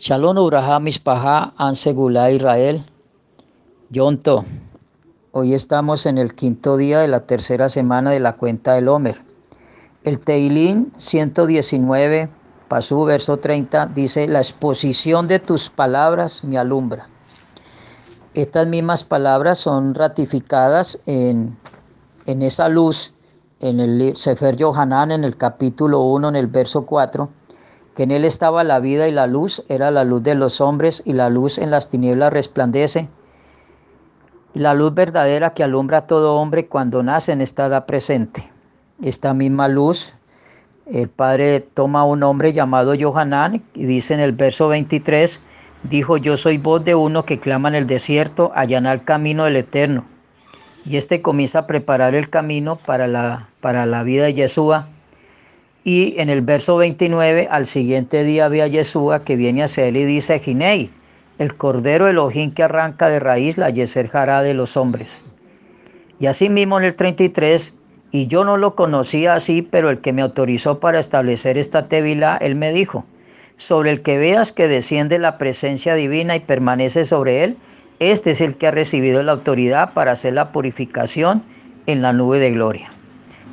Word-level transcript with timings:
Shalom 0.00 0.38
Uraha 0.38 0.78
Mispaha 0.78 1.54
Ansegula 1.56 2.30
Israel. 2.30 2.86
Yonto. 3.90 4.44
Hoy 5.32 5.54
estamos 5.54 6.06
en 6.06 6.18
el 6.18 6.36
quinto 6.36 6.76
día 6.76 7.00
de 7.00 7.08
la 7.08 7.26
tercera 7.26 7.68
semana 7.68 8.12
de 8.12 8.20
la 8.20 8.36
cuenta 8.36 8.74
del 8.74 8.86
Homer. 8.86 9.20
El 10.04 10.20
Teilín 10.20 10.92
119, 10.98 12.28
pasú 12.68 13.06
verso 13.06 13.38
30, 13.38 13.86
dice, 13.86 14.28
la 14.28 14.38
exposición 14.38 15.26
de 15.26 15.40
tus 15.40 15.68
palabras 15.68 16.44
me 16.44 16.58
alumbra. 16.58 17.08
Estas 18.34 18.68
mismas 18.68 19.02
palabras 19.02 19.58
son 19.58 19.96
ratificadas 19.96 21.02
en, 21.06 21.58
en 22.24 22.42
esa 22.42 22.68
luz, 22.68 23.14
en 23.58 23.80
el 23.80 24.16
Sefer 24.16 24.56
Yohanan, 24.56 25.10
en 25.10 25.24
el 25.24 25.36
capítulo 25.36 26.02
1, 26.02 26.28
en 26.28 26.36
el 26.36 26.46
verso 26.46 26.86
4, 26.86 27.30
en 28.04 28.12
él 28.12 28.24
estaba 28.24 28.62
la 28.64 28.78
vida 28.78 29.08
y 29.08 29.12
la 29.12 29.26
luz, 29.26 29.64
era 29.68 29.90
la 29.90 30.04
luz 30.04 30.22
de 30.22 30.34
los 30.34 30.60
hombres 30.60 31.02
y 31.04 31.14
la 31.14 31.30
luz 31.30 31.58
en 31.58 31.70
las 31.70 31.90
tinieblas 31.90 32.32
resplandece. 32.32 33.08
La 34.54 34.74
luz 34.74 34.94
verdadera 34.94 35.54
que 35.54 35.64
alumbra 35.64 35.98
a 35.98 36.06
todo 36.06 36.36
hombre 36.36 36.66
cuando 36.66 37.02
nace 37.02 37.32
en 37.32 37.40
esta 37.40 37.86
presente. 37.86 38.50
Esta 39.02 39.34
misma 39.34 39.68
luz, 39.68 40.14
el 40.86 41.08
Padre 41.08 41.60
toma 41.60 42.04
un 42.04 42.22
hombre 42.22 42.52
llamado 42.52 42.94
Johanán 42.98 43.62
y 43.74 43.86
dice 43.86 44.14
en 44.14 44.20
el 44.20 44.32
verso 44.32 44.68
23, 44.68 45.40
dijo, 45.84 46.16
yo 46.16 46.36
soy 46.36 46.58
voz 46.58 46.84
de 46.84 46.94
uno 46.94 47.24
que 47.24 47.40
clama 47.40 47.68
en 47.68 47.74
el 47.74 47.86
desierto, 47.86 48.52
allanar 48.54 48.98
el 48.98 49.04
camino 49.04 49.44
del 49.44 49.56
Eterno. 49.56 50.04
Y 50.84 50.96
este 50.96 51.20
comienza 51.20 51.60
a 51.60 51.66
preparar 51.66 52.14
el 52.14 52.30
camino 52.30 52.76
para 52.76 53.06
la, 53.06 53.48
para 53.60 53.86
la 53.86 54.04
vida 54.04 54.24
de 54.24 54.34
Yeshua 54.34 54.88
y 55.88 56.14
en 56.18 56.28
el 56.28 56.42
verso 56.42 56.76
29, 56.76 57.48
al 57.50 57.66
siguiente 57.66 58.22
día 58.22 58.48
ve 58.48 58.60
a 58.60 58.66
Yeshua 58.66 59.24
que 59.24 59.36
viene 59.36 59.62
hacia 59.62 59.86
él 59.86 59.96
y 59.96 60.04
dice, 60.04 60.38
Ginei, 60.38 60.90
el 61.38 61.56
cordero 61.56 62.06
Elohim 62.06 62.52
que 62.52 62.62
arranca 62.62 63.08
de 63.08 63.18
raíz 63.20 63.56
la 63.56 63.70
yeser 63.70 64.06
jará 64.06 64.42
de 64.42 64.52
los 64.52 64.76
hombres. 64.76 65.22
Y 66.20 66.26
asimismo 66.26 66.78
en 66.78 66.84
el 66.84 66.94
33, 66.94 67.78
y 68.12 68.26
yo 68.26 68.44
no 68.44 68.58
lo 68.58 68.74
conocía 68.74 69.32
así, 69.32 69.62
pero 69.62 69.88
el 69.88 70.00
que 70.00 70.12
me 70.12 70.20
autorizó 70.20 70.78
para 70.78 71.00
establecer 71.00 71.56
esta 71.56 71.88
tevila, 71.88 72.36
él 72.36 72.54
me 72.54 72.70
dijo, 72.70 73.06
sobre 73.56 73.90
el 73.90 74.02
que 74.02 74.18
veas 74.18 74.52
que 74.52 74.68
desciende 74.68 75.18
la 75.18 75.38
presencia 75.38 75.94
divina 75.94 76.36
y 76.36 76.40
permanece 76.40 77.06
sobre 77.06 77.44
él, 77.44 77.56
este 77.98 78.32
es 78.32 78.42
el 78.42 78.56
que 78.56 78.66
ha 78.66 78.72
recibido 78.72 79.22
la 79.22 79.32
autoridad 79.32 79.94
para 79.94 80.12
hacer 80.12 80.34
la 80.34 80.52
purificación 80.52 81.42
en 81.86 82.02
la 82.02 82.12
nube 82.12 82.40
de 82.40 82.50
gloria. 82.50 82.92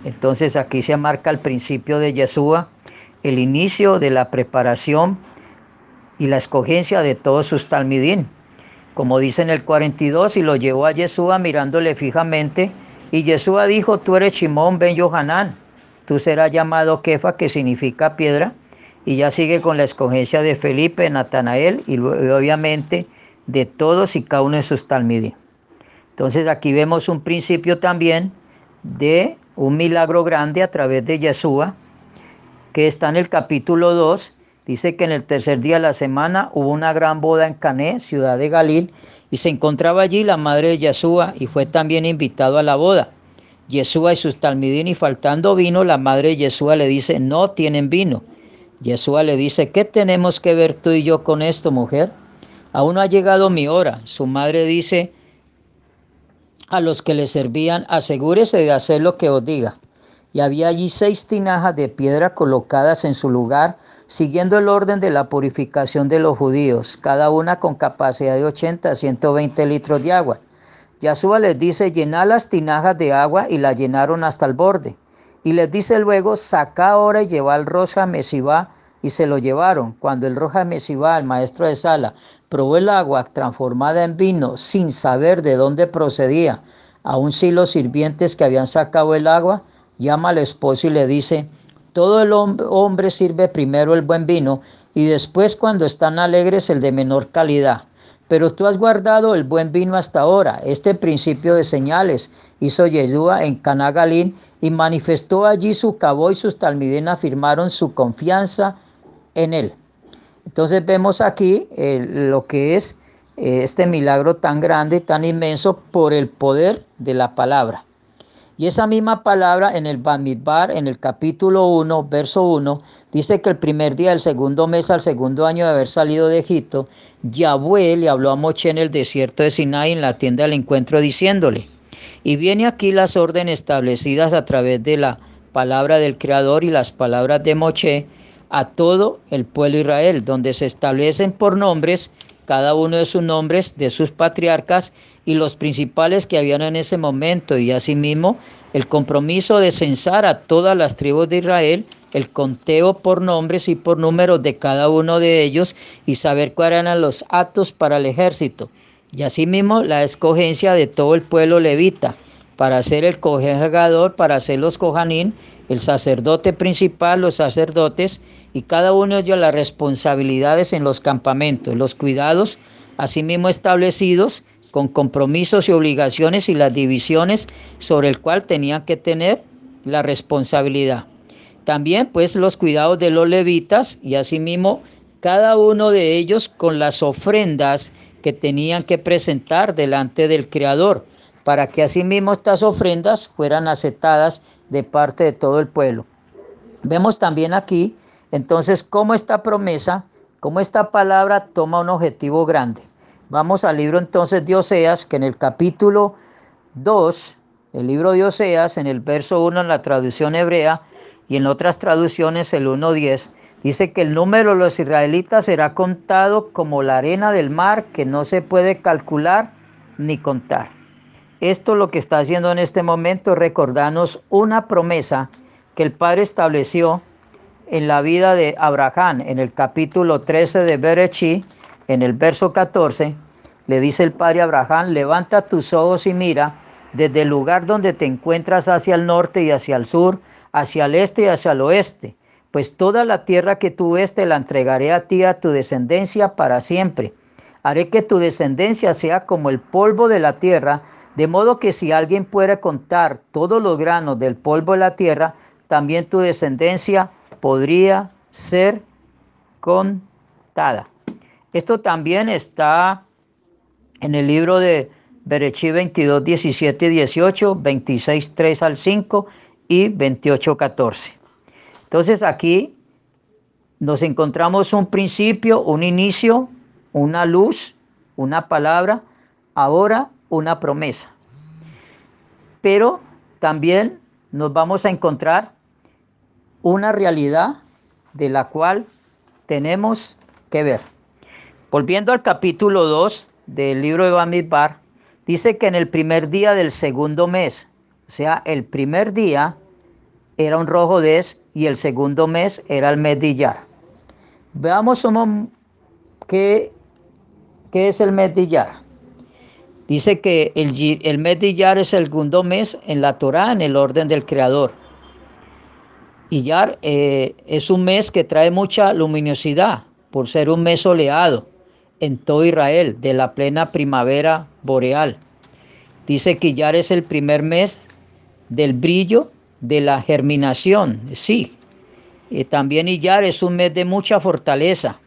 Entonces 0.06 0.56
aquí 0.56 0.84
se 0.84 0.96
marca 0.98 1.32
el 1.32 1.40
principio 1.40 1.98
de 1.98 2.14
Yeshua, 2.14 2.70
el 3.24 3.40
inicio 3.40 3.98
de 3.98 4.12
la 4.12 4.30
preparación 4.30 5.18
y 6.20 6.28
la 6.28 6.38
escogencia 6.38 7.02
de 7.02 7.16
todos 7.16 7.48
sus 7.48 7.68
talmidín. 7.68 8.28
Como 8.94 9.18
dice 9.18 9.42
en 9.42 9.50
el 9.50 9.64
42, 9.64 10.38
y 10.38 10.44
lo 10.44 10.56
llevó 10.56 10.86
a 10.86 10.92
Yeshua 10.92 11.40
mirándole 11.40 11.96
fijamente, 11.96 12.72
y 13.12 13.24
Yeshua 13.24 13.66
dijo, 13.66 14.00
tú 14.00 14.16
eres 14.16 14.36
Shimón 14.36 14.78
ben 14.78 14.96
Yohanan, 14.96 15.56
tú 16.06 16.20
serás 16.20 16.52
llamado 16.52 17.02
Kefa, 17.02 17.36
que 17.36 17.50
significa 17.50 18.16
piedra, 18.16 18.54
y 19.06 19.16
ya 19.16 19.32
sigue 19.32 19.60
con 19.60 19.76
la 19.76 19.86
escogencia 19.86 20.44
de 20.44 20.56
Felipe, 20.56 21.10
Natanael, 21.10 21.84
y 21.88 21.98
obviamente 21.98 23.08
de 23.48 23.66
todos 23.66 24.16
y 24.16 24.22
cada 24.22 24.44
uno 24.44 24.58
de 24.58 24.64
sus 24.64 24.88
talmidín. 24.88 25.34
Entonces 26.12 26.48
aquí 26.48 26.74
vemos 26.74 27.10
un 27.10 27.22
principio 27.22 27.80
también 27.80 28.32
de 28.84 29.38
un 29.56 29.78
milagro 29.78 30.24
grande 30.24 30.64
a 30.64 30.72
través 30.72 31.06
de 31.06 31.20
Yeshua, 31.20 31.76
que 32.74 32.88
está 32.88 33.10
en 33.10 33.16
el 33.16 33.30
capítulo 33.30 33.94
2. 33.94 34.34
Dice 34.66 34.96
que 34.96 35.04
en 35.04 35.12
el 35.12 35.24
tercer 35.24 35.60
día 35.60 35.76
de 35.76 35.82
la 35.82 35.94
semana 35.94 36.50
hubo 36.54 36.70
una 36.70 36.92
gran 36.92 37.22
boda 37.22 37.48
en 37.48 37.54
Cané, 37.54 38.00
ciudad 38.00 38.38
de 38.38 38.50
Galil, 38.50 38.92
y 39.32 39.38
se 39.38 39.50
encontraba 39.50 40.02
allí 40.02 40.24
la 40.24 40.38
madre 40.38 40.70
de 40.70 40.78
Yeshua 40.80 41.34
y 41.40 41.48
fue 41.48 41.66
también 41.66 42.06
invitado 42.06 42.58
a 42.58 42.64
la 42.64 42.76
boda. 42.76 43.10
Yeshua 43.68 44.14
y 44.14 44.16
sus 44.16 44.38
talmidín 44.38 44.88
y 44.88 44.96
faltando 44.96 45.56
vino, 45.56 45.84
la 45.84 45.98
madre 45.98 46.30
de 46.30 46.38
Yeshua 46.38 46.76
le 46.76 46.88
dice, 46.88 47.20
no 47.20 47.52
tienen 47.52 47.90
vino. 47.90 48.24
Yeshua 48.82 49.24
le 49.24 49.38
dice, 49.38 49.72
¿qué 49.72 49.86
tenemos 49.86 50.40
que 50.40 50.54
ver 50.54 50.74
tú 50.74 50.92
y 50.92 51.04
yo 51.04 51.24
con 51.24 51.42
esto, 51.42 51.72
mujer? 51.72 52.12
Aún 52.74 52.96
no 52.96 53.02
ha 53.02 53.06
llegado 53.06 53.50
mi 53.50 53.68
hora. 53.68 54.02
Su 54.04 54.26
madre 54.26 54.66
dice, 54.66 55.14
a 56.70 56.80
los 56.80 57.02
que 57.02 57.14
le 57.14 57.28
servían, 57.28 57.86
asegúrese 57.90 58.58
de 58.58 58.72
hacer 58.72 59.02
lo 59.02 59.18
que 59.18 59.30
os 59.30 59.44
diga. 59.44 59.78
Y 60.34 60.42
había 60.42 60.68
allí 60.68 60.90
seis 60.90 61.28
tinajas 61.28 61.76
de 61.76 61.90
piedra 61.90 62.34
colocadas 62.34 63.06
en 63.06 63.16
su 63.16 63.30
lugar, 63.30 63.78
siguiendo 64.08 64.58
el 64.58 64.68
orden 64.68 65.00
de 65.00 65.10
la 65.10 65.30
purificación 65.30 66.10
de 66.10 66.20
los 66.20 66.38
judíos, 66.38 66.98
cada 67.02 67.30
una 67.30 67.60
con 67.60 67.76
capacidad 67.76 68.36
de 68.36 68.46
80 68.46 68.92
a 68.92 68.96
120 68.96 69.66
litros 69.66 70.02
de 70.04 70.12
agua. 70.12 70.40
Yahshua 71.02 71.40
les 71.40 71.58
dice, 71.58 71.92
llenad 71.92 72.28
las 72.28 72.50
tinajas 72.50 72.98
de 72.98 73.14
agua 73.14 73.48
y 73.50 73.58
la 73.58 73.74
llenaron 73.74 74.24
hasta 74.24 74.46
el 74.46 74.54
borde. 74.54 74.96
Y 75.44 75.54
les 75.54 75.70
dice 75.70 76.00
luego, 76.00 76.36
saca 76.36 76.90
ahora 76.90 77.22
y 77.22 77.28
lleva 77.28 77.54
al 77.54 77.66
Roja 77.66 78.06
Mesibá 78.06 78.72
y 79.02 79.12
se 79.12 79.28
lo 79.28 79.38
llevaron. 79.38 79.94
Cuando 79.94 80.28
el 80.28 80.36
Roja 80.36 80.66
Mesibá, 80.66 81.18
el 81.18 81.26
maestro 81.26 81.68
de 81.68 81.76
Sala, 81.76 82.16
probó 82.50 82.78
el 82.78 82.90
agua 82.90 83.24
transformada 83.26 84.04
en 84.04 84.18
vino 84.18 84.58
sin 84.58 84.92
saber 84.92 85.42
de 85.42 85.56
dónde 85.56 85.88
procedía, 85.88 86.62
aun 87.04 87.32
si 87.32 87.52
los 87.52 87.72
sirvientes 87.72 88.36
que 88.36 88.46
habían 88.46 88.68
sacado 88.68 89.16
el 89.16 89.28
agua, 89.28 89.64
llama 89.98 90.30
al 90.30 90.38
esposo 90.40 90.88
y 90.88 90.90
le 90.90 91.08
dice, 91.08 91.48
todo 91.94 92.22
el 92.22 92.34
hombre 92.34 93.12
sirve 93.12 93.48
primero 93.48 93.94
el 93.94 94.02
buen 94.02 94.26
vino 94.26 94.62
y 94.94 95.06
después 95.06 95.56
cuando 95.56 95.86
están 95.86 96.20
alegres 96.20 96.70
el 96.70 96.82
de 96.82 96.92
menor 96.92 97.30
calidad. 97.30 97.84
Pero 98.28 98.54
tú 98.54 98.66
has 98.66 98.78
guardado 98.78 99.36
el 99.36 99.44
buen 99.44 99.72
vino 99.72 99.96
hasta 99.96 100.22
ahora. 100.22 100.60
Este 100.66 100.96
principio 100.96 101.54
de 101.54 101.64
señales 101.64 102.32
hizo 102.60 102.88
Yeshua 102.88 103.44
en 103.44 103.56
Canagalín 103.56 104.36
y 104.62 104.72
manifestó 104.72 105.46
allí 105.46 105.74
su 105.74 105.98
cabo 105.98 106.32
y 106.32 106.36
sus 106.36 106.58
talmidín 106.58 107.08
afirmaron 107.08 107.70
su 107.70 107.94
confianza 107.94 108.78
en 109.36 109.54
él. 109.54 109.74
Entonces 110.46 110.86
vemos 110.86 111.22
aquí 111.22 111.68
eh, 111.78 112.06
lo 112.10 112.46
que 112.46 112.76
es 112.76 112.98
eh, 113.38 113.64
este 113.64 113.86
milagro 113.86 114.38
tan 114.38 114.60
grande, 114.60 115.02
tan 115.02 115.26
inmenso 115.26 115.78
por 115.92 116.14
el 116.14 116.30
poder 116.30 116.84
de 116.98 117.14
la 117.14 117.36
palabra. 117.36 117.84
Y 118.58 118.68
esa 118.68 118.88
misma 118.88 119.22
palabra 119.22 119.78
en 119.78 119.86
el 119.86 119.98
Bamidbar, 119.98 120.72
en 120.72 120.88
el 120.88 120.98
capítulo 120.98 121.68
1, 121.68 122.08
verso 122.08 122.44
1, 122.44 122.82
dice 123.12 123.42
que 123.42 123.50
el 123.50 123.58
primer 123.58 123.98
día 123.98 124.12
del 124.12 124.22
segundo 124.22 124.66
mes 124.66 124.90
al 124.90 125.02
segundo 125.02 125.46
año 125.46 125.66
de 125.66 125.72
haber 125.72 125.90
salido 125.90 126.30
de 126.30 126.40
Egipto, 126.40 126.88
Yahweh 127.24 127.98
le 127.98 128.08
habló 128.08 128.32
a 128.32 128.38
Moche 128.38 128.70
en 128.70 128.78
el 128.78 128.92
desierto 128.92 129.44
de 129.44 129.52
Sinai 129.52 129.92
en 129.92 130.00
la 130.00 130.18
tienda 130.18 130.44
del 130.44 130.54
encuentro 130.54 131.02
diciéndole, 131.02 131.68
y 132.24 132.38
viene 132.38 132.66
aquí 132.66 132.94
las 132.94 133.18
órdenes 133.18 133.60
establecidas 133.60 134.32
a 134.32 134.46
través 134.46 134.82
de 134.82 134.96
la 134.96 135.20
palabra 135.52 135.98
del 135.98 136.18
Creador 136.18 136.64
y 136.64 136.70
las 136.70 136.94
palabras 136.94 137.44
de 137.44 137.56
Moche 137.56 138.08
a 138.50 138.70
todo 138.70 139.20
el 139.30 139.46
pueblo 139.46 139.76
de 139.76 139.82
Israel, 139.82 140.26
donde 140.26 140.54
se 140.54 140.66
establecen 140.66 141.32
por 141.32 141.58
nombres 141.58 142.12
cada 142.46 142.76
uno 142.76 142.98
de 142.98 143.06
sus 143.06 143.24
nombres 143.24 143.76
de 143.78 143.90
sus 143.90 144.12
patriarcas 144.12 144.94
y 145.26 145.34
los 145.34 145.56
principales 145.56 146.26
que 146.26 146.38
habían 146.38 146.62
en 146.62 146.76
ese 146.76 146.98
momento, 146.98 147.58
y 147.58 147.72
asimismo 147.72 148.38
el 148.74 148.88
compromiso 148.88 149.60
de 149.60 149.72
censar 149.72 150.26
a 150.26 150.40
todas 150.40 150.78
las 150.78 150.96
tribus 150.96 151.28
de 151.30 151.38
Israel, 151.38 151.86
el 152.14 152.30
conteo 152.30 152.94
por 152.94 153.22
nombres 153.22 153.68
y 153.68 153.76
por 153.76 153.98
números 153.98 154.42
de 154.42 154.58
cada 154.58 154.90
uno 154.90 155.20
de 155.20 155.44
ellos 155.44 155.76
y 156.06 156.16
saber 156.16 156.54
cuáles 156.54 156.80
eran 156.80 157.02
los 157.02 157.26
actos 157.30 157.74
para 157.74 157.98
el 157.98 158.06
ejército, 158.06 158.70
y 159.12 159.24
asimismo 159.24 159.84
la 159.84 160.04
escogencia 160.04 160.74
de 160.74 160.88
todo 160.88 161.16
el 161.16 161.22
pueblo 161.22 161.60
levita 161.60 162.16
para 162.56 162.82
ser 162.84 163.04
el 163.04 163.20
cojegador, 163.20 164.16
para 164.16 164.40
ser 164.40 164.60
los 164.60 164.78
cojanín, 164.78 165.34
el 165.70 165.80
sacerdote 165.80 166.54
principal, 166.54 167.22
los 167.22 167.36
sacerdotes, 167.36 168.22
y 168.54 168.62
cada 168.62 168.94
uno 168.94 169.16
de 169.16 169.22
ellos 169.22 169.38
las 169.38 169.54
responsabilidades 169.54 170.72
en 170.74 170.84
los 170.84 171.02
campamentos, 171.02 171.76
los 171.76 171.96
cuidados 171.96 172.58
asimismo 172.98 173.50
establecidos 173.50 174.44
con 174.72 174.88
compromisos 174.88 175.68
y 175.68 175.74
obligaciones 175.74 176.50
y 176.50 176.54
las 176.54 176.74
divisiones 176.74 177.48
sobre 177.80 178.10
el 178.10 178.20
cual 178.20 178.46
tenían 178.46 178.86
que 178.86 178.98
tener 178.98 179.42
la 179.84 180.02
responsabilidad. 180.02 181.06
También 181.66 182.08
pues 182.08 182.36
los 182.36 182.58
cuidados 182.58 183.00
de 183.00 183.10
los 183.10 183.28
levitas 183.28 184.00
y 184.02 184.16
asimismo 184.16 184.84
cada 185.20 185.58
uno 185.58 185.90
de 185.90 186.18
ellos 186.18 186.50
con 186.50 186.78
las 186.78 187.04
ofrendas 187.04 187.92
que 188.22 188.34
tenían 188.34 188.84
que 188.84 188.98
presentar 188.98 189.76
delante 189.76 190.28
del 190.28 190.50
Creador 190.50 191.06
para 191.46 191.68
que 191.68 191.84
asimismo 191.84 192.34
estas 192.34 192.64
ofrendas 192.64 193.30
fueran 193.30 193.68
aceptadas 193.70 194.42
de 194.70 194.84
parte 194.84 195.24
de 195.24 195.32
todo 195.32 195.60
el 195.60 195.68
pueblo. 195.68 196.06
Vemos 196.84 197.20
también 197.20 197.54
aquí 197.54 197.96
entonces 198.32 198.84
cómo 198.84 199.14
esta 199.14 199.44
promesa, 199.44 200.04
cómo 200.40 200.60
esta 200.60 200.92
palabra 200.92 201.46
toma 201.54 201.80
un 201.82 201.90
objetivo 201.90 202.46
grande. 202.46 202.82
Vamos 203.30 203.64
al 203.64 203.78
libro 203.78 204.00
entonces 204.00 204.44
de 204.44 204.56
Oseas, 204.56 205.06
que 205.06 205.16
en 205.16 205.24
el 205.24 205.38
capítulo 205.38 206.16
2, 206.74 207.38
el 207.74 207.88
libro 207.88 208.12
de 208.12 208.24
Oseas, 208.24 208.78
en 208.78 208.88
el 208.88 209.00
verso 209.00 209.44
1 209.46 209.62
en 209.62 209.68
la 209.68 209.84
traducción 209.84 210.34
hebrea 210.36 210.82
y 211.30 211.38
en 211.38 211.46
otras 211.46 211.78
traducciones 211.78 212.54
el 212.54 212.68
1.10, 212.68 213.30
Dice 213.64 213.94
que 213.94 214.04
el 214.04 214.14
número 214.14 214.52
de 214.52 214.58
los 214.58 214.80
israelitas 214.80 215.46
será 215.46 215.74
contado 215.74 216.52
como 216.54 216.84
la 216.84 217.00
arena 217.00 217.32
del 217.32 217.50
mar 217.50 217.86
que 217.94 218.06
no 218.06 218.24
se 218.24 218.44
puede 218.44 218.84
calcular 218.84 219.54
ni 219.98 220.20
contar. 220.20 220.75
Esto 221.52 221.76
lo 221.76 221.92
que 221.92 222.00
está 222.00 222.18
haciendo 222.18 222.52
en 222.52 222.58
este 222.58 222.82
momento 222.82 223.34
es 223.34 223.38
recordarnos 223.38 224.20
una 224.30 224.68
promesa 224.68 225.30
que 225.76 225.84
el 225.84 225.92
Padre 225.92 226.24
estableció 226.24 227.04
en 227.68 227.88
la 227.88 228.02
vida 228.02 228.34
de 228.34 228.56
Abraham 228.58 229.22
en 229.22 229.38
el 229.38 229.54
capítulo 229.54 230.22
13 230.22 230.64
de 230.64 230.78
Berechi, 230.78 231.46
en 231.88 232.02
el 232.02 232.14
verso 232.14 232.52
14, 232.52 233.14
le 233.68 233.80
dice 233.80 234.02
el 234.02 234.12
Padre 234.12 234.42
Abraham, 234.42 234.88
levanta 234.88 235.46
tus 235.46 235.72
ojos 235.72 236.08
y 236.08 236.16
mira 236.16 236.56
desde 236.94 237.22
el 237.22 237.28
lugar 237.28 237.68
donde 237.68 237.94
te 237.94 238.06
encuentras 238.06 238.68
hacia 238.68 238.96
el 238.96 239.06
norte 239.06 239.44
y 239.44 239.52
hacia 239.52 239.76
el 239.76 239.86
sur, 239.86 240.20
hacia 240.52 240.86
el 240.86 240.96
este 240.96 241.22
y 241.22 241.28
hacia 241.28 241.52
el 241.52 241.62
oeste, 241.62 242.16
pues 242.50 242.76
toda 242.76 243.06
la 243.06 243.24
tierra 243.24 243.60
que 243.60 243.70
tú 243.70 243.92
ves 243.92 244.16
te 244.16 244.26
la 244.26 244.38
entregaré 244.38 244.92
a 244.92 245.02
ti, 245.02 245.24
a 245.24 245.40
tu 245.40 245.52
descendencia 245.52 246.36
para 246.36 246.60
siempre. 246.60 247.14
Haré 247.62 247.90
que 247.90 248.02
tu 248.02 248.18
descendencia 248.18 248.96
sea 248.96 249.28
como 249.28 249.52
el 249.52 249.60
polvo 249.60 250.08
de 250.08 250.20
la 250.20 250.40
tierra, 250.40 250.82
de 251.16 251.28
modo 251.28 251.60
que 251.60 251.72
si 251.72 251.92
alguien 251.92 252.26
puede 252.26 252.60
contar 252.60 253.20
todos 253.32 253.62
los 253.62 253.78
granos 253.78 254.20
del 254.20 254.36
polvo 254.36 254.74
de 254.74 254.80
la 254.80 254.96
tierra, 254.96 255.36
también 255.68 256.08
tu 256.10 256.20
descendencia 256.20 257.12
podría 257.40 258.12
ser 258.32 258.82
contada. 259.60 260.88
Esto 261.54 261.80
también 261.80 262.28
está 262.28 263.04
en 264.02 264.14
el 264.14 264.28
libro 264.28 264.60
de 264.60 264.92
Berechí 265.24 265.72
22, 265.72 266.24
17 266.24 266.90
18, 266.90 267.56
26, 267.56 268.36
3 268.36 268.62
al 268.62 268.78
5 268.78 269.26
y 269.68 269.90
28, 269.90 270.58
14. 270.58 271.14
Entonces 271.84 272.22
aquí 272.24 272.76
nos 273.80 274.02
encontramos 274.02 274.74
un 274.74 274.88
principio, 274.88 275.62
un 275.62 275.82
inicio, 275.82 276.50
una 276.92 277.26
luz, 277.26 277.74
una 278.16 278.48
palabra, 278.48 279.02
ahora 279.54 280.10
una 280.30 280.60
promesa. 280.60 281.10
Pero 282.62 283.00
también 283.40 284.00
nos 284.32 284.54
vamos 284.54 284.86
a 284.86 284.90
encontrar 284.90 285.52
una 286.62 286.92
realidad 286.92 287.58
de 288.14 288.30
la 288.30 288.50
cual 288.50 288.86
tenemos 289.46 290.18
que 290.50 290.64
ver. 290.64 290.82
Volviendo 291.72 292.12
al 292.12 292.22
capítulo 292.22 292.86
2 292.86 293.30
del 293.48 293.82
libro 293.82 294.06
de 294.06 294.12
Bamidbar, 294.12 294.78
dice 295.28 295.58
que 295.58 295.68
en 295.68 295.76
el 295.76 295.88
primer 295.88 296.30
día 296.30 296.54
del 296.54 296.72
segundo 296.72 297.28
mes, 297.28 297.68
o 298.08 298.12
sea, 298.12 298.42
el 298.46 298.64
primer 298.64 299.14
día 299.14 299.58
era 300.38 300.58
un 300.58 300.68
rojo 300.68 301.02
des 301.02 301.40
y 301.54 301.68
el 301.68 301.78
segundo 301.78 302.28
mes 302.28 302.64
era 302.68 302.90
el 302.90 302.98
mes 302.98 303.20
de. 303.20 303.58
Veamos 304.54 305.06
qué, 306.28 306.72
qué 307.72 307.88
es 307.88 308.02
el 308.02 308.12
mes. 308.12 308.85
Dice 309.88 310.20
que 310.20 310.52
el, 310.56 311.18
mes 311.20 311.40
de 311.40 311.50
Iyar 311.50 311.78
es 311.78 311.94
el 311.94 312.06
segundo 312.06 312.44
mes 312.44 312.78
en 312.88 313.02
la 313.02 313.20
Torah 313.20 313.52
en 313.52 313.62
el 313.62 313.76
orden 313.76 314.08
del 314.08 314.26
Creador. 314.26 314.74
Iyar 316.32 316.80
eh, 316.82 317.36
es 317.46 317.70
un 317.70 317.84
mes 317.84 318.10
que 318.10 318.24
trae 318.24 318.50
mucha 318.50 318.94
luminosidad 318.94 319.84
por 320.10 320.28
ser 320.28 320.50
un 320.50 320.64
mes 320.64 320.82
soleado 320.82 321.48
en 322.00 322.18
todo 322.18 322.44
Israel 322.44 323.00
de 323.00 323.14
la 323.14 323.36
plena 323.36 323.72
primavera 323.72 324.48
boreal. 324.64 325.18
Dice 326.08 326.38
que 326.38 326.50
Iyar 326.50 326.76
es 326.76 326.90
el 326.90 327.04
primer 327.04 327.44
mes 327.44 327.88
del 328.50 328.74
brillo 328.74 329.32
de 329.62 329.82
la 329.82 330.02
germinación, 330.02 331.00
sí. 331.14 331.58
Y 332.32 332.44
también 332.46 332.88
Iyar 332.88 333.24
es 333.24 333.44
un 333.44 333.56
mes 333.56 333.74
de 333.74 333.86
mucha 333.86 334.20
fortaleza. 334.20 335.00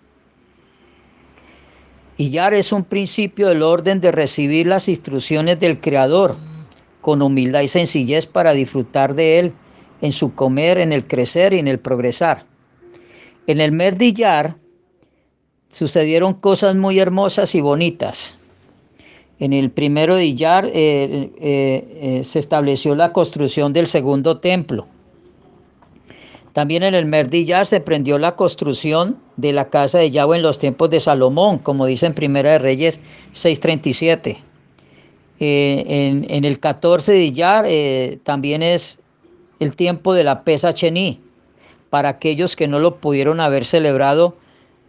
Iyar 2.19 2.53
es 2.53 2.73
un 2.73 2.83
principio 2.83 3.47
del 3.49 3.63
orden 3.63 4.01
de 4.01 4.11
recibir 4.11 4.67
las 4.67 4.89
instrucciones 4.89 5.61
del 5.61 5.81
Creador 5.81 6.35
con 7.01 7.23
humildad 7.23 7.61
y 7.61 7.69
sencillez 7.69 8.27
para 8.27 8.55
disfrutar 8.55 9.15
de 9.15 9.39
Él 9.39 9.53
en 10.01 10.11
su 10.11 10.35
comer, 10.35 10.79
en 10.79 10.93
el 10.93 11.07
crecer 11.07 11.53
y 11.53 11.61
en 11.61 11.69
el 11.69 11.79
progresar. 11.79 12.45
En 13.47 13.61
el 13.61 13.71
mes 13.71 13.97
de 13.99 14.07
Iyar 14.07 14.57
sucedieron 15.69 16.35
cosas 16.35 16.75
muy 16.75 16.99
hermosas 16.99 17.55
y 17.55 17.61
bonitas. 17.61 18.37
En 19.39 19.53
el 19.53 19.71
primero 19.71 20.17
de 20.17 20.27
Iyar 20.27 20.67
eh, 20.67 20.73
eh, 20.75 21.31
eh, 21.41 22.25
se 22.25 22.41
estableció 22.41 22.97
la 22.97 23.13
construcción 23.13 23.73
del 23.73 23.87
segundo 23.87 24.41
templo. 24.41 24.89
También 26.53 26.83
en 26.83 26.95
el 26.95 27.35
Iyar 27.35 27.67
se 27.67 27.81
prendió 27.81 28.19
la 28.19 28.35
construcción 28.35 29.19
de 29.37 29.53
la 29.53 29.69
casa 29.69 29.99
de 29.99 30.11
Yahweh 30.11 30.39
en 30.39 30.43
los 30.43 30.59
tiempos 30.59 30.91
de 30.91 31.01
Salomón, 31.01 31.59
como 31.59 31.87
dice 31.87 32.07
en 32.07 32.15
Primera 32.15 32.53
de 32.53 32.59
Reyes 32.59 33.01
6.37. 33.35 34.39
en, 35.41 36.27
en, 36.29 36.45
el 36.45 36.59
14 36.59 37.13
de 37.13 37.25
Iyar 37.25 37.67
también 38.25 38.63
es 38.63 38.99
el 39.61 39.77
tiempo 39.77 40.15
de 40.15 40.25
la 40.25 40.43
Pesa 40.43 40.75
Chení, 40.75 41.21
para 41.91 42.09
aquellos 42.09 42.57
que 42.57 42.69
no 42.69 42.79
lo 42.79 42.97
pudieron 42.97 43.41
haber 43.41 43.65
celebrado 43.65 44.37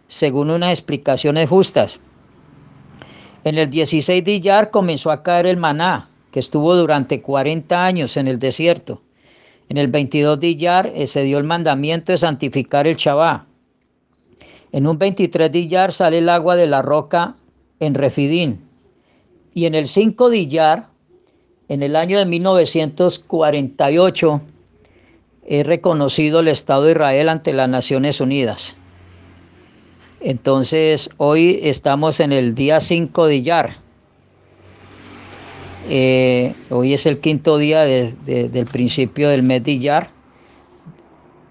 según 0.08 0.50
unas 0.50 0.72
explicaciones 0.72 1.48
justas. 1.48 2.00
En 3.44 3.56
el 3.56 3.70
16 3.70 4.24
de 4.24 4.32
Iyar 4.32 4.70
comenzó 4.70 5.10
a 5.10 5.22
caer 5.22 5.46
el 5.46 5.56
maná, 5.56 6.10
que 6.30 6.40
estuvo 6.40 6.74
durante 6.74 7.22
40 7.22 7.84
años 7.84 8.16
en 8.16 8.28
el 8.28 8.38
desierto. 8.38 9.00
En 9.70 9.78
el 9.78 9.86
22 9.86 10.40
de 10.40 10.48
Iyar 10.48 10.92
eh, 10.96 11.06
se 11.06 11.22
dio 11.22 11.38
el 11.38 11.44
mandamiento 11.44 12.10
de 12.10 12.18
santificar 12.18 12.88
el 12.88 12.96
Shabbat. 12.96 13.44
En 14.72 14.88
un 14.88 14.98
23 14.98 15.52
de 15.52 15.60
Iyar 15.60 15.92
sale 15.92 16.18
el 16.18 16.28
agua 16.28 16.56
de 16.56 16.66
la 16.66 16.82
roca 16.82 17.36
en 17.78 17.94
Refidín. 17.94 18.68
Y 19.54 19.66
en 19.66 19.76
el 19.76 19.86
5 19.86 20.28
de 20.28 20.38
Iyar, 20.38 20.88
en 21.68 21.84
el 21.84 21.94
año 21.94 22.18
de 22.18 22.26
1948, 22.26 24.42
he 25.46 25.62
reconocido 25.62 26.40
el 26.40 26.48
Estado 26.48 26.82
de 26.82 26.90
Israel 26.90 27.28
ante 27.28 27.52
las 27.52 27.68
Naciones 27.68 28.20
Unidas. 28.20 28.76
Entonces, 30.18 31.10
hoy 31.16 31.60
estamos 31.62 32.18
en 32.18 32.32
el 32.32 32.56
día 32.56 32.80
5 32.80 33.28
de 33.28 33.36
Iyar. 33.36 33.76
Eh, 35.88 36.54
hoy 36.68 36.94
es 36.94 37.06
el 37.06 37.20
quinto 37.20 37.58
día 37.58 37.82
del 37.84 38.66
principio 38.70 39.28
del 39.28 39.42
mes 39.42 39.64
de 39.64 39.72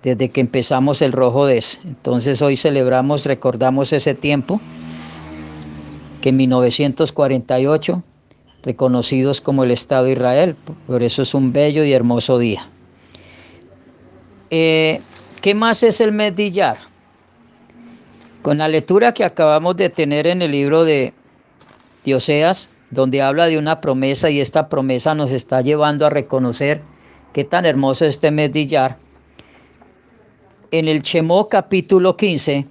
desde 0.03 0.29
que 0.29 0.41
empezamos 0.41 1.01
el 1.01 1.11
Rojo 1.11 1.45
Des. 1.45 1.81
Entonces, 1.83 2.41
hoy 2.41 2.55
celebramos, 2.55 3.25
recordamos 3.25 3.91
ese 3.91 4.13
tiempo, 4.13 4.61
que 6.21 6.29
en 6.29 6.37
1948, 6.37 8.03
reconocidos 8.63 9.41
como 9.41 9.63
el 9.63 9.71
Estado 9.71 10.05
de 10.05 10.13
Israel. 10.13 10.55
Por 10.87 11.03
eso 11.03 11.21
es 11.21 11.33
un 11.33 11.51
bello 11.51 11.83
y 11.83 11.93
hermoso 11.93 12.37
día. 12.37 12.67
Eh, 14.49 15.01
¿Qué 15.41 15.53
más 15.53 15.83
es 15.83 16.01
el 16.01 16.11
mes 16.11 16.35
de? 16.35 16.77
Con 18.41 18.57
la 18.57 18.67
lectura 18.67 19.13
que 19.13 19.23
acabamos 19.23 19.75
de 19.75 19.89
tener 19.89 20.27
en 20.27 20.41
el 20.41 20.51
libro 20.51 20.83
de 20.83 21.13
Dioseas, 22.03 22.69
donde 22.91 23.21
habla 23.21 23.47
de 23.47 23.57
una 23.57 23.81
promesa 23.81 24.29
y 24.29 24.39
esta 24.39 24.69
promesa 24.69 25.15
nos 25.15 25.31
está 25.31 25.61
llevando 25.61 26.05
a 26.05 26.09
reconocer 26.09 26.81
qué 27.33 27.43
tan 27.43 27.65
hermoso 27.65 28.05
es 28.05 28.15
este 28.15 28.31
mes 28.31 28.51
de. 28.51 28.97
En 30.71 30.87
el 30.87 31.03
Chemó 31.03 31.47
capítulo 31.47 32.15
15, 32.17 32.67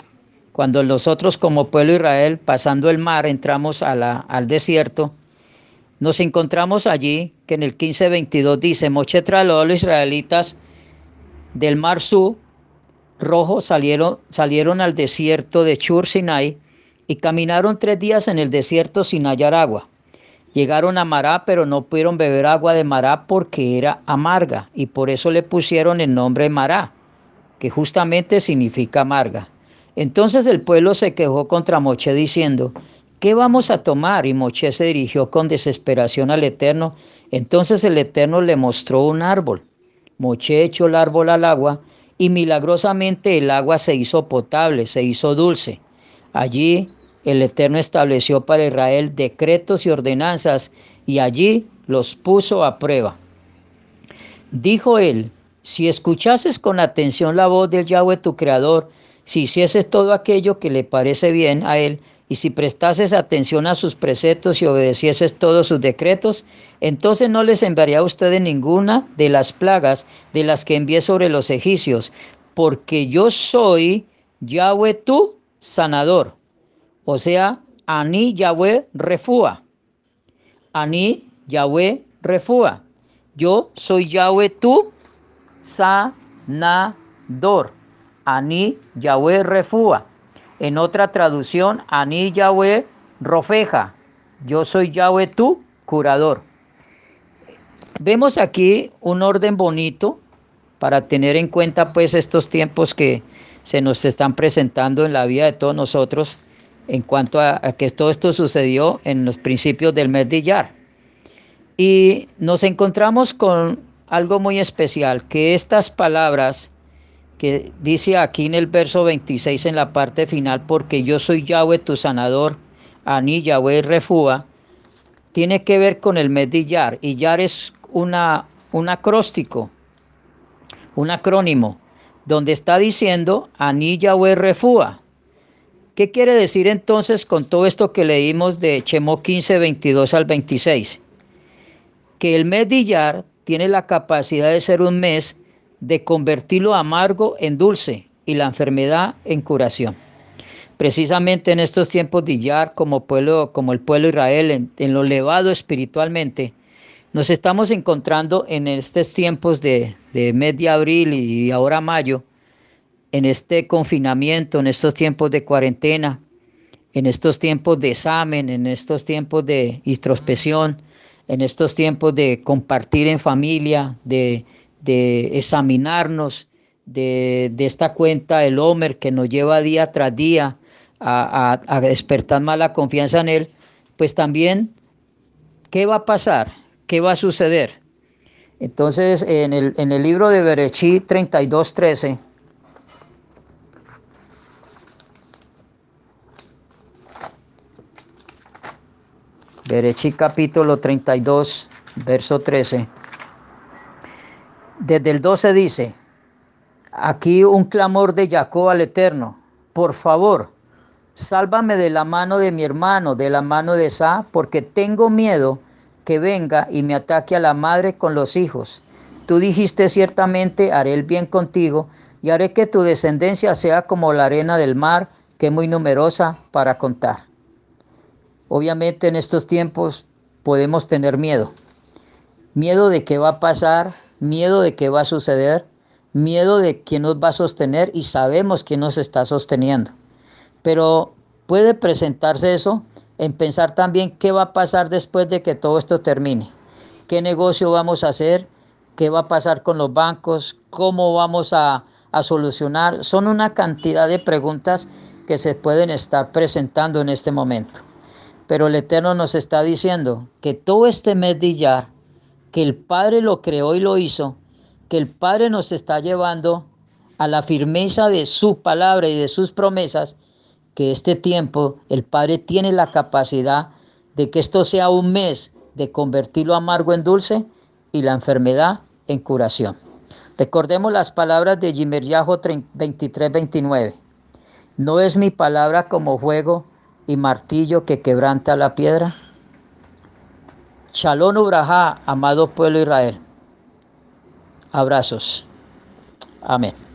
cuando 0.53 0.83
nosotros 0.83 1.39
como 1.39 1.69
pueblo 1.69 1.95
Israel, 1.95 2.39
pasando 2.39 2.91
el 2.91 2.99
mar, 2.99 3.27
entramos 3.27 3.83
al 3.83 4.47
desierto, 4.47 5.13
nos 6.01 6.21
encontramos 6.21 6.87
allí 6.87 7.33
que 7.47 7.55
en 7.55 7.63
el 7.63 7.77
15:22 7.77 8.59
dice, 8.59 8.91
Moche 8.91 9.23
trasladó 9.23 9.61
a 9.61 9.65
los 9.65 9.79
israelitas 9.79 10.57
del 11.55 11.77
mar 11.77 12.01
Su 12.01 12.37
rojo 13.19 13.61
salieron, 13.61 14.19
salieron 14.31 14.81
al 14.81 14.95
desierto 14.95 15.65
de 15.65 15.77
Chur 15.77 16.07
Sinai 16.07 16.59
y 17.09 17.17
caminaron 17.17 17.79
tres 17.79 17.99
días 17.99 18.29
en 18.29 18.39
el 18.39 18.51
desierto 18.51 19.03
sin 19.03 19.27
hallar 19.27 19.55
agua. 19.55 19.88
Llegaron 20.55 20.99
a 20.99 21.05
Mará, 21.05 21.45
pero 21.45 21.67
no 21.67 21.83
pudieron 21.83 22.17
beber 22.17 22.47
agua 22.47 22.73
de 22.73 22.85
Mará 22.85 23.27
porque 23.27 23.79
era 23.79 24.01
amarga 24.07 24.71
y 24.75 24.87
por 24.87 25.11
eso 25.11 25.31
le 25.31 25.43
pusieron 25.43 26.01
el 26.01 26.15
nombre 26.15 26.49
Mará, 26.49 26.93
que 27.59 27.71
justamente 27.71 28.41
significa 28.41 29.03
amarga. 29.03 29.49
Entonces 29.95 30.47
el 30.47 30.61
pueblo 30.61 30.95
se 30.95 31.15
quejó 31.15 31.49
contra 31.49 31.81
Moche 31.81 32.15
diciendo, 32.15 32.73
¿qué 33.21 33.35
vamos 33.35 33.71
a 33.71 33.83
tomar? 33.83 34.27
Y 34.27 34.35
Moche 34.35 34.73
se 34.73 34.85
dirigió 34.85 35.31
con 35.31 35.49
desesperación 35.49 36.31
al 36.31 36.45
Eterno. 36.45 36.95
Entonces 37.31 37.85
el 37.85 37.99
Eterno 37.99 38.41
le 38.41 38.57
mostró 38.57 39.05
un 39.05 39.23
árbol. 39.23 39.63
Moche 40.19 40.63
echó 40.63 40.87
el 40.87 40.95
árbol 40.95 41.29
al 41.29 41.45
agua 41.45 41.81
y 42.17 42.31
milagrosamente 42.31 43.39
el 43.39 43.51
agua 43.51 43.79
se 43.79 43.95
hizo 43.95 44.29
potable, 44.29 44.87
se 44.87 45.03
hizo 45.03 45.35
dulce. 45.35 45.81
Allí 46.33 46.89
el 47.31 47.43
Eterno 47.43 47.79
estableció 47.79 48.47
para 48.47 48.67
Israel 48.67 49.15
decretos 49.15 49.87
y 49.87 49.91
ordenanzas 49.91 50.71
y 51.07 51.19
allí 51.19 51.67
los 51.87 52.15
puso 52.15 52.65
a 52.65 52.79
prueba. 52.79 53.17
Dijo 54.51 54.99
él, 54.99 55.31
si 55.63 55.89
escuchases 55.89 56.59
con 56.59 56.81
atención 56.81 57.37
la 57.37 57.47
voz 57.47 57.69
del 57.71 57.87
Yahweh 57.87 58.17
tu 58.17 58.37
Creador, 58.37 58.89
si 59.25 59.43
hicieses 59.43 59.91
todo 59.91 60.13
aquello 60.13 60.59
que 60.59 60.71
le 60.71 60.85
parece 60.85 61.33
bien 61.33 61.67
a 61.67 61.77
él, 61.77 62.01
y 62.31 62.37
si 62.37 62.51
prestases 62.51 63.13
atención 63.13 63.67
a 63.67 63.75
sus 63.75 63.95
preceptos 63.95 64.61
y 64.61 64.67
obedecieses 64.67 65.39
todos 65.39 65.69
sus 65.69 65.81
decretos, 65.81 66.45
entonces 66.81 67.31
no 67.31 67.43
les 67.43 67.63
enviaría 67.63 67.99
a 67.99 68.03
ustedes 68.03 68.41
ninguna 68.41 69.09
de 69.17 69.29
las 69.29 69.53
plagas 69.53 70.07
de 70.35 70.45
las 70.45 70.65
que 70.65 70.77
envié 70.77 71.01
sobre 71.01 71.29
los 71.29 71.51
egipcios, 71.51 72.13
porque 72.55 73.09
yo 73.09 73.31
soy 73.31 74.07
Yahweh 74.41 74.95
tu 74.95 75.37
sanador. 75.61 76.38
O 77.11 77.17
sea, 77.17 77.61
Ani 77.87 78.35
Yahweh 78.35 78.87
refúa. 78.93 79.63
Ani 80.75 81.25
Yahweh 81.47 82.05
refúa. 82.21 82.83
Yo 83.35 83.71
soy 83.77 84.11
Yahweh 84.11 84.51
tu 84.51 84.93
sanador. 85.63 87.73
Ani 88.27 88.77
Yahweh 88.95 89.43
refúa. 89.43 90.05
En 90.59 90.77
otra 90.77 91.11
traducción, 91.11 91.83
Ani 91.89 92.31
Yahweh 92.33 92.85
Rofeja. 93.23 93.95
Yo 94.45 94.67
soy 94.67 94.91
Yahweh 94.91 95.29
tu 95.29 95.65
curador. 95.87 96.43
Vemos 98.01 98.37
aquí 98.37 98.93
un 99.01 99.23
orden 99.23 99.57
bonito 99.57 100.21
para 100.79 101.09
tener 101.09 101.37
en 101.37 101.49
cuenta 101.49 101.95
pues 101.95 102.13
estos 102.13 102.51
tiempos 102.51 102.95
que 102.95 103.23
se 103.63 103.81
nos 103.81 104.05
están 104.05 104.37
presentando 104.37 105.07
en 105.07 105.15
la 105.15 105.25
vida 105.25 105.47
de 105.47 105.53
todos 105.53 105.75
nosotros 105.75 106.37
en 106.89 107.03
cuanto 107.03 107.41
a, 107.41 107.61
que 107.77 107.91
todo 107.91 108.11
esto 108.11 108.33
sucedió 108.33 109.01
en 109.05 109.25
los 109.25 109.39
principios 109.39 109.95
del 109.95 110.09
mes 110.09 110.29
de 110.29 110.39
Iyar. 110.39 110.73
Y 111.77 112.29
nos 112.39 112.65
encontramos 112.65 113.35
con 113.35 113.81
algo 114.09 114.41
muy 114.41 114.59
especial, 114.59 115.23
que 115.29 115.55
estas 115.55 115.91
palabras 115.91 116.73
que 117.37 117.71
dice 117.81 118.17
aquí 118.17 118.47
en 118.47 118.55
el 118.55 118.67
verso 118.67 119.05
26 119.05 119.67
en 119.67 119.77
la 119.77 119.93
parte 119.93 120.27
final, 120.27 120.63
porque 120.63 121.05
yo 121.05 121.19
soy 121.19 121.45
Yahweh 121.45 121.79
tu 121.79 121.95
sanador, 121.95 122.57
Ani 123.05 123.43
Yahweh 123.43 123.83
Refúa, 123.83 124.45
tiene 125.33 125.63
que 125.63 125.79
ver 125.79 126.01
con 126.01 126.17
el 126.17 126.31
mes 126.31 126.51
de 126.51 126.59
Iyar. 126.59 126.99
Iyar 127.01 127.39
es 127.41 127.73
una, 127.93 128.47
un 128.73 128.89
acróstico, 128.89 129.71
un 130.97 131.11
acrónimo, 131.11 131.79
donde 132.25 132.53
está 132.53 132.79
diciendo 132.79 133.51
Ani 133.57 133.99
Yahweh 133.99 134.35
Refúa. 134.35 135.01
¿Qué 135.99 136.13
quiere 136.13 136.33
decir 136.33 136.69
entonces 136.69 137.27
con 137.27 137.45
todo 137.45 137.67
esto 137.67 137.93
que 137.93 138.05
leímos 138.05 138.61
de 138.61 138.83
Chemo 138.85 139.21
15, 139.21 139.59
22 139.59 140.15
al 140.15 140.27
26? 140.27 141.01
Que 142.21 142.37
el 142.37 142.45
mes 142.45 142.69
de 142.69 143.25
tiene 143.43 143.67
la 143.67 143.89
capacidad 143.89 144.53
de 144.53 144.61
ser 144.61 144.81
un 144.81 145.01
mes 145.01 145.39
de 145.81 146.05
convertir 146.05 146.63
lo 146.63 146.77
amargo 146.77 147.35
en 147.41 147.59
dulce 147.59 148.07
y 148.27 148.35
la 148.35 148.47
enfermedad 148.47 149.17
en 149.25 149.41
curación. 149.41 149.97
Precisamente 150.77 151.51
en 151.51 151.59
estos 151.59 151.89
tiempos 151.89 152.25
de 152.25 152.35
Iyar, 152.35 152.75
como, 152.77 153.05
pueblo, 153.05 153.51
como 153.53 153.73
el 153.73 153.81
pueblo 153.81 154.07
Israel, 154.07 154.53
en, 154.53 154.71
en, 154.77 154.95
lo 154.95 155.03
elevado 155.03 155.51
espiritualmente, 155.51 156.53
nos 157.13 157.29
estamos 157.29 157.73
encontrando 157.73 158.47
en 158.49 158.69
estos 158.69 159.13
tiempos 159.15 159.61
de, 159.61 159.97
de 160.13 160.33
mes 160.33 160.57
de 160.59 160.69
abril 160.69 161.13
y 161.13 161.51
ahora 161.51 161.81
mayo, 161.81 162.23
en 163.13 163.25
este 163.25 163.67
confinamiento, 163.67 164.61
en 164.61 164.67
estos 164.67 164.95
tiempos 164.95 165.31
de 165.31 165.45
cuarentena, 165.45 166.21
en 166.93 167.07
estos 167.07 167.39
tiempos 167.39 167.79
de 167.81 167.91
examen, 167.93 168.49
en 168.49 168.67
estos 168.67 169.05
tiempos 169.05 169.45
de 169.47 169.81
introspección, 169.85 170.81
en 171.29 171.43
estos 171.43 171.75
tiempos 171.75 172.15
de 172.15 172.41
compartir 172.43 173.07
en 173.07 173.19
familia, 173.19 173.99
de 174.05 174.45
de 174.81 175.39
examinarnos 175.39 176.49
de, 176.87 177.55
esta 177.59 177.95
cuenta 177.95 178.39
del 178.39 178.59
Homer 178.59 178.99
que 178.99 179.11
nos 179.11 179.29
lleva 179.29 179.61
día 179.61 179.93
tras 179.93 180.15
día 180.15 180.57
a, 181.01 181.81
despertar 181.83 182.43
más 182.43 182.59
la 182.59 182.73
confianza 182.73 183.21
en 183.21 183.29
Él, 183.29 183.51
pues 183.97 184.15
también, 184.15 184.75
¿qué 185.71 185.87
va 185.87 185.97
a 185.97 186.05
pasar? 186.05 186.51
¿Qué 186.87 187.01
va 187.01 187.13
a 187.13 187.17
suceder? 187.17 187.81
Entonces, 188.61 189.23
en 189.23 189.53
el, 189.53 189.75
en 189.77 189.93
el 189.93 190.03
libro 190.03 190.29
de 190.31 190.43
Berechí 190.43 191.01
32, 191.01 191.75
Berechí 199.69 200.13
capítulo 200.13 200.79
32, 200.79 201.69
verso 201.97 202.39
13. 202.39 202.89
Desde 204.79 205.11
el 205.11 205.21
12 205.21 205.53
dice, 205.53 205.95
aquí 206.91 207.45
un 207.45 207.65
clamor 207.65 208.15
de 208.15 208.31
Jacob 208.31 208.71
al 208.71 208.81
Eterno, 208.81 209.39
por 209.75 209.93
favor, 209.93 210.49
sálvame 211.13 211.77
de 211.77 211.91
la 211.91 212.05
mano 212.05 212.39
de 212.39 212.51
mi 212.51 212.65
hermano, 212.65 213.15
de 213.15 213.29
la 213.29 213.43
mano 213.43 213.75
de 213.75 213.91
Sa, 213.91 214.25
porque 214.33 214.63
tengo 214.63 215.11
miedo 215.11 215.59
que 216.07 216.19
venga 216.19 216.67
y 216.71 216.83
me 216.83 216.95
ataque 216.95 217.37
a 217.37 217.41
la 217.41 217.53
madre 217.53 217.99
con 217.99 218.15
los 218.15 218.37
hijos. 218.37 218.83
Tú 219.27 219.39
dijiste 219.39 219.91
ciertamente, 219.91 220.73
haré 220.73 220.95
el 220.95 221.03
bien 221.03 221.27
contigo 221.27 221.91
y 222.23 222.31
haré 222.31 222.55
que 222.55 222.67
tu 222.67 222.81
descendencia 222.81 223.55
sea 223.55 223.83
como 223.83 224.15
la 224.15 224.25
arena 224.25 224.57
del 224.57 224.77
mar, 224.77 225.11
que 225.37 225.49
es 225.49 225.53
muy 225.53 225.69
numerosa 225.69 226.39
para 226.53 226.79
contar. 226.79 227.28
Obviamente 228.49 229.09
en 229.09 229.17
estos 229.17 229.47
tiempos 229.47 230.07
podemos 230.43 230.89
tener 230.89 231.19
miedo. 231.19 231.53
Miedo 232.55 232.89
de 232.89 233.05
qué 233.05 233.19
va 233.19 233.29
a 233.29 233.41
pasar, 233.41 233.93
miedo 234.21 234.63
de 234.63 234.75
qué 234.75 234.89
va 234.89 235.03
a 235.03 235.05
suceder, 235.05 235.67
miedo 236.13 236.59
de 236.59 236.83
quién 236.83 237.03
nos 237.03 237.17
va 237.17 237.29
a 237.29 237.33
sostener 237.33 237.91
y 237.95 238.05
sabemos 238.05 238.65
quién 238.65 238.81
nos 238.81 238.99
está 238.99 239.27
sosteniendo. 239.27 239.91
Pero 240.63 241.13
puede 241.47 241.75
presentarse 241.75 242.55
eso 242.55 242.83
en 243.19 243.33
pensar 243.33 243.75
también 243.75 244.17
qué 244.17 244.33
va 244.33 244.43
a 244.43 244.53
pasar 244.53 244.89
después 244.89 245.29
de 245.29 245.43
que 245.43 245.55
todo 245.55 245.79
esto 245.79 246.01
termine. 246.01 246.51
¿Qué 247.07 247.21
negocio 247.23 247.71
vamos 247.71 248.05
a 248.05 248.09
hacer? 248.09 248.49
¿Qué 248.97 249.11
va 249.11 249.21
a 249.21 249.29
pasar 249.29 249.63
con 249.63 249.79
los 249.79 249.93
bancos? 249.93 250.57
¿Cómo 250.71 251.15
vamos 251.15 251.53
a, 251.53 251.85
a 252.13 252.23
solucionar? 252.23 253.05
Son 253.05 253.27
una 253.27 253.55
cantidad 253.55 254.09
de 254.09 254.19
preguntas 254.19 254.89
que 255.27 255.39
se 255.39 255.55
pueden 255.55 255.91
estar 255.91 256.33
presentando 256.33 257.01
en 257.01 257.11
este 257.11 257.31
momento. 257.31 257.88
Pero 258.49 258.67
el 258.67 258.75
Eterno 258.75 259.15
nos 259.15 259.37
está 259.37 259.63
diciendo 259.63 260.27
que 260.41 260.55
todo 260.55 260.87
este 260.87 261.15
mes 261.15 261.39
de 261.39 261.49
Iyar, 261.49 261.89
que 262.51 262.63
el 262.63 262.75
Padre 262.75 263.21
lo 263.21 263.43
creó 263.43 263.75
y 263.75 263.81
lo 263.81 263.99
hizo, 263.99 264.37
que 264.89 264.97
el 264.97 265.07
Padre 265.07 265.51
nos 265.51 265.71
está 265.71 266.01
llevando 266.01 266.65
a 267.19 267.29
la 267.29 267.43
firmeza 267.43 268.09
de 268.09 268.25
su 268.25 268.61
palabra 268.63 269.09
y 269.09 269.17
de 269.17 269.29
sus 269.29 269.53
promesas, 269.53 270.17
que 270.75 270.93
este 270.93 271.15
tiempo 271.15 271.77
el 271.91 272.05
Padre 272.05 272.39
tiene 272.39 272.73
la 272.73 272.91
capacidad 272.91 273.69
de 274.17 274.31
que 274.31 274.41
esto 274.41 274.65
sea 274.65 274.89
un 274.89 275.13
mes 275.13 275.55
de 275.75 275.93
convertir 275.93 276.47
lo 276.47 276.55
amargo 276.55 276.95
en 276.95 277.05
dulce 277.05 277.45
y 277.93 278.03
la 278.03 278.15
enfermedad 278.15 278.81
en 279.09 279.19
curación. 279.19 279.77
Recordemos 280.39 280.93
las 280.93 281.11
palabras 281.11 281.61
de 281.61 281.75
Yimeryahu 281.75 282.33
23-29. 282.33 283.95
¿No 284.79 285.01
es 285.01 285.17
mi 285.17 285.31
palabra 285.31 285.89
como 285.89 286.19
fuego 286.19 286.65
y 287.09 287.17
martillo 287.17 287.87
que 287.87 288.03
quebranta 288.03 288.55
la 288.55 288.75
piedra? 288.75 289.17
Shalom 290.93 291.39
Ubrajá, 291.39 292.03
amado 292.05 292.51
pueblo 292.51 292.81
Israel. 292.81 293.19
Abrazos. 294.73 295.47
Amén. 296.43 296.88